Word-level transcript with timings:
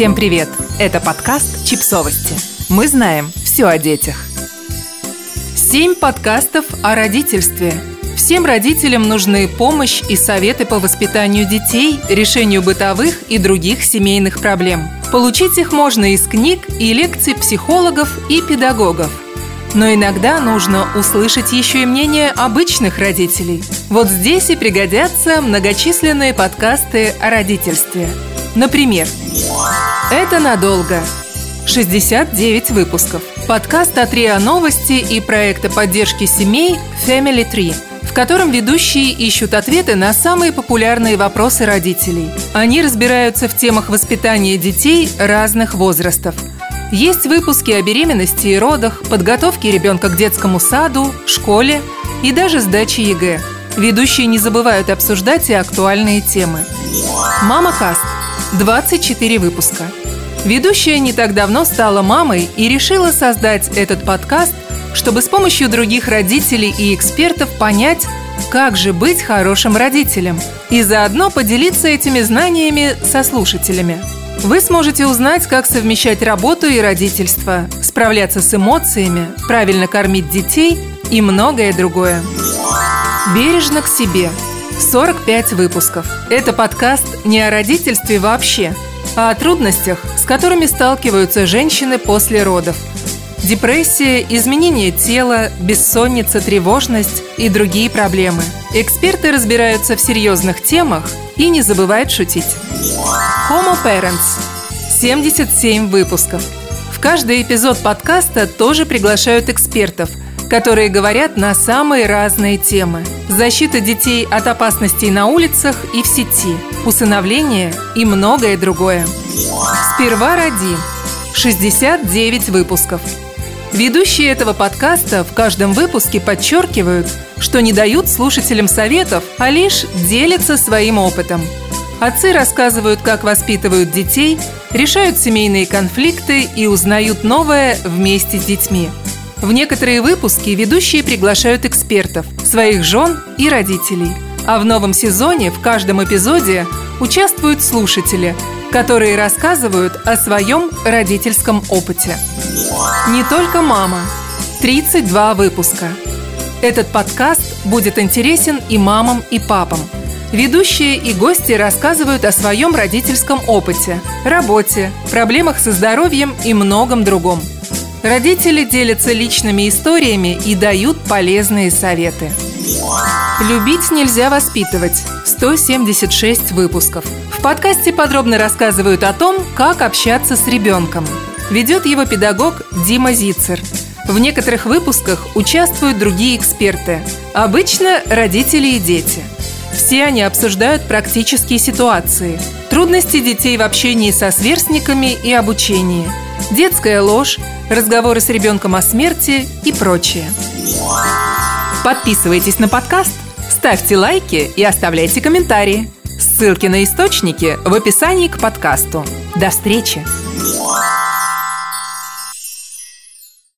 Всем 0.00 0.14
привет! 0.14 0.48
Это 0.78 0.98
подкаст 0.98 1.66
«Чипсовости». 1.66 2.34
Мы 2.70 2.88
знаем 2.88 3.30
все 3.44 3.66
о 3.66 3.76
детях. 3.76 4.16
Семь 5.54 5.94
подкастов 5.94 6.64
о 6.82 6.94
родительстве. 6.94 7.74
Всем 8.16 8.46
родителям 8.46 9.02
нужны 9.02 9.46
помощь 9.46 10.00
и 10.08 10.16
советы 10.16 10.64
по 10.64 10.78
воспитанию 10.78 11.46
детей, 11.46 12.00
решению 12.08 12.62
бытовых 12.62 13.24
и 13.24 13.36
других 13.36 13.84
семейных 13.84 14.40
проблем. 14.40 14.88
Получить 15.12 15.58
их 15.58 15.70
можно 15.70 16.14
из 16.14 16.26
книг 16.26 16.60
и 16.78 16.94
лекций 16.94 17.34
психологов 17.34 18.08
и 18.30 18.40
педагогов– 18.40 19.12
но 19.74 19.94
иногда 19.94 20.40
нужно 20.40 20.88
услышать 20.96 21.52
еще 21.52 21.82
и 21.82 21.86
мнение 21.86 22.30
обычных 22.30 22.98
родителей. 22.98 23.62
Вот 23.88 24.08
здесь 24.08 24.50
и 24.50 24.56
пригодятся 24.56 25.40
многочисленные 25.40 26.34
подкасты 26.34 27.14
о 27.20 27.30
родительстве. 27.30 28.08
Например, 28.56 29.06
«Это 30.10 30.38
надолго» 30.38 31.00
69 31.66 32.70
выпусков. 32.70 33.22
Подкаст 33.46 33.96
от 33.98 34.12
РИА 34.12 34.38
Новости 34.38 34.92
и 34.92 35.20
проекта 35.20 35.70
поддержки 35.70 36.26
семей 36.26 36.76
Family 37.06 37.48
Tree, 37.50 37.74
в 38.02 38.12
котором 38.12 38.50
ведущие 38.50 39.12
ищут 39.12 39.54
ответы 39.54 39.94
на 39.94 40.12
самые 40.12 40.52
популярные 40.52 41.16
вопросы 41.16 41.64
родителей. 41.64 42.30
Они 42.54 42.82
разбираются 42.82 43.48
в 43.48 43.56
темах 43.56 43.88
воспитания 43.88 44.56
детей 44.56 45.08
разных 45.18 45.74
возрастов– 45.74 46.34
есть 46.92 47.24
выпуски 47.26 47.70
о 47.70 47.82
беременности 47.82 48.48
и 48.48 48.58
родах, 48.58 49.02
подготовке 49.08 49.70
ребенка 49.70 50.08
к 50.08 50.16
детскому 50.16 50.58
саду, 50.58 51.14
школе 51.24 51.82
и 52.24 52.32
даже 52.32 52.60
сдаче 52.60 53.02
ЕГЭ. 53.02 53.40
Ведущие 53.76 54.26
не 54.26 54.38
забывают 54.38 54.90
обсуждать 54.90 55.50
и 55.50 55.54
актуальные 55.54 56.20
темы. 56.20 56.64
«Мама 57.44 57.72
Каст»– 57.72 58.02
24 58.58 59.38
выпуска. 59.38 59.84
Ведущая 60.44 60.98
не 60.98 61.12
так 61.12 61.34
давно 61.34 61.64
стала 61.64 62.02
мамой 62.02 62.48
и 62.56 62.68
решила 62.68 63.12
создать 63.12 63.76
этот 63.76 64.04
подкаст, 64.04 64.54
чтобы 64.94 65.22
с 65.22 65.28
помощью 65.28 65.68
других 65.68 66.08
родителей 66.08 66.74
и 66.76 66.94
экспертов 66.94 67.48
понять, 67.58 68.06
как 68.50 68.76
же 68.76 68.92
быть 68.92 69.22
хорошим 69.22 69.76
родителем, 69.76 70.40
и 70.70 70.82
заодно 70.82 71.30
поделиться 71.30 71.88
этими 71.88 72.20
знаниями 72.20 72.96
со 73.04 73.22
слушателями– 73.22 74.00
вы 74.42 74.60
сможете 74.62 75.06
узнать, 75.06 75.46
как 75.46 75.66
совмещать 75.66 76.22
работу 76.22 76.66
и 76.66 76.80
родительство, 76.80 77.68
справляться 77.82 78.40
с 78.40 78.54
эмоциями, 78.54 79.28
правильно 79.46 79.86
кормить 79.86 80.30
детей 80.30 80.78
и 81.10 81.20
многое 81.20 81.74
другое. 81.74 82.22
Бережно 83.34 83.82
к 83.82 83.86
себе. 83.86 84.30
45 84.80 85.52
выпусков. 85.52 86.06
Это 86.30 86.52
подкаст 86.52 87.24
не 87.24 87.40
о 87.40 87.50
родительстве 87.50 88.18
вообще, 88.18 88.74
а 89.14 89.30
о 89.30 89.34
трудностях, 89.34 89.98
с 90.16 90.24
которыми 90.24 90.66
сталкиваются 90.66 91.46
женщины 91.46 91.98
после 91.98 92.42
родов. 92.42 92.76
Депрессия, 93.42 94.24
изменение 94.28 94.90
тела, 94.90 95.50
бессонница, 95.60 96.40
тревожность 96.40 97.22
и 97.36 97.48
другие 97.48 97.90
проблемы. 97.90 98.42
Эксперты 98.74 99.32
разбираются 99.32 99.96
в 99.96 100.00
серьезных 100.00 100.62
темах 100.62 101.04
и 101.36 101.48
не 101.48 101.62
забывают 101.62 102.10
шутить. 102.10 102.56
Homo 103.50 103.76
Parents. 103.84 104.40
77 104.90 105.88
выпусков. 105.88 106.42
В 106.90 107.00
каждый 107.00 107.42
эпизод 107.42 107.78
подкаста 107.78 108.46
тоже 108.46 108.86
приглашают 108.86 109.48
экспертов, 109.48 110.10
которые 110.50 110.88
говорят 110.88 111.36
на 111.36 111.54
самые 111.54 112.06
разные 112.06 112.58
темы. 112.58 113.04
Защита 113.28 113.80
детей 113.80 114.26
от 114.28 114.46
опасностей 114.48 115.10
на 115.10 115.26
улицах 115.26 115.76
и 115.94 116.02
в 116.02 116.06
сети, 116.06 116.56
усыновление 116.84 117.72
и 117.94 118.04
многое 118.04 118.58
другое. 118.58 119.06
Сперва 119.94 120.36
роди. 120.36 120.76
69 121.32 122.48
выпусков. 122.48 123.00
Ведущие 123.72 124.28
этого 124.28 124.52
подкаста 124.52 125.22
в 125.22 125.32
каждом 125.32 125.72
выпуске 125.72 126.20
подчеркивают, 126.20 127.06
что 127.38 127.62
не 127.62 127.72
дают 127.72 128.08
слушателям 128.08 128.66
советов, 128.66 129.22
а 129.38 129.48
лишь 129.48 129.86
делятся 130.08 130.56
своим 130.56 130.98
опытом– 130.98 131.40
Отцы 132.00 132.32
рассказывают, 132.32 133.02
как 133.02 133.24
воспитывают 133.24 133.90
детей, 133.90 134.38
решают 134.70 135.18
семейные 135.18 135.66
конфликты 135.66 136.44
и 136.44 136.66
узнают 136.66 137.24
новое 137.24 137.76
вместе 137.84 138.38
с 138.40 138.44
детьми. 138.46 138.88
В 139.42 139.52
некоторые 139.52 140.02
выпуски 140.02 140.50
ведущие 140.50 141.02
приглашают 141.02 141.64
экспертов, 141.64 142.26
своих 142.44 142.84
жен 142.84 143.18
и 143.38 143.48
родителей. 143.48 144.12
А 144.46 144.58
в 144.58 144.64
новом 144.64 144.92
сезоне 144.92 145.50
в 145.50 145.60
каждом 145.60 146.02
эпизоде 146.02 146.66
участвуют 147.00 147.62
слушатели, 147.62 148.34
которые 148.70 149.16
рассказывают 149.16 149.94
о 150.06 150.16
своем 150.16 150.70
родительском 150.84 151.62
опыте. 151.68 152.16
Не 153.08 153.24
только 153.24 153.62
мама. 153.62 154.00
32 154.60 155.34
выпуска. 155.34 155.88
Этот 156.62 156.88
подкаст 156.88 157.64
будет 157.64 157.98
интересен 157.98 158.60
и 158.68 158.76
мамам, 158.76 159.22
и 159.30 159.38
папам– 159.38 159.80
Ведущие 160.32 160.96
и 160.96 161.12
гости 161.12 161.52
рассказывают 161.52 162.24
о 162.24 162.30
своем 162.30 162.72
родительском 162.72 163.40
опыте, 163.48 164.00
работе, 164.24 164.92
проблемах 165.10 165.58
со 165.58 165.72
здоровьем 165.72 166.36
и 166.44 166.54
многом 166.54 167.02
другом. 167.02 167.40
Родители 168.02 168.64
делятся 168.64 169.12
личными 169.12 169.68
историями 169.68 170.38
и 170.46 170.54
дают 170.54 170.98
полезные 171.04 171.70
советы. 171.70 172.32
Любить 173.48 173.90
нельзя 173.90 174.30
воспитывать. 174.30 175.02
176 175.24 176.52
выпусков. 176.52 177.04
В 177.30 177.42
подкасте 177.42 177.92
подробно 177.92 178.38
рассказывают 178.38 179.04
о 179.04 179.12
том, 179.12 179.36
как 179.54 179.82
общаться 179.82 180.36
с 180.36 180.46
ребенком. 180.46 181.06
Ведет 181.50 181.86
его 181.86 182.06
педагог 182.06 182.62
Дима 182.86 183.12
Зицер. 183.12 183.60
В 184.08 184.18
некоторых 184.18 184.66
выпусках 184.66 185.36
участвуют 185.36 185.98
другие 185.98 186.36
эксперты. 186.36 187.02
Обычно 187.34 188.02
родители 188.06 188.68
и 188.68 188.78
дети– 188.78 189.22
все 189.72 190.04
они 190.04 190.22
обсуждают 190.22 190.86
практические 190.86 191.58
ситуации, 191.58 192.40
трудности 192.70 193.20
детей 193.20 193.56
в 193.56 193.62
общении 193.62 194.10
со 194.10 194.30
сверстниками 194.30 195.16
и 195.22 195.32
обучении, 195.32 196.10
детская 196.50 197.00
ложь, 197.00 197.38
разговоры 197.68 198.20
с 198.20 198.28
ребенком 198.28 198.74
о 198.74 198.82
смерти 198.82 199.46
и 199.64 199.72
прочее. 199.72 200.30
Подписывайтесь 201.84 202.58
на 202.58 202.68
подкаст, 202.68 203.12
ставьте 203.50 203.96
лайки 203.96 204.50
и 204.56 204.64
оставляйте 204.64 205.20
комментарии. 205.20 205.90
Ссылки 206.18 206.66
на 206.66 206.84
источники 206.84 207.58
в 207.64 207.72
описании 207.72 208.28
к 208.28 208.38
подкасту. 208.38 209.04
До 209.36 209.50
встречи! 209.50 210.04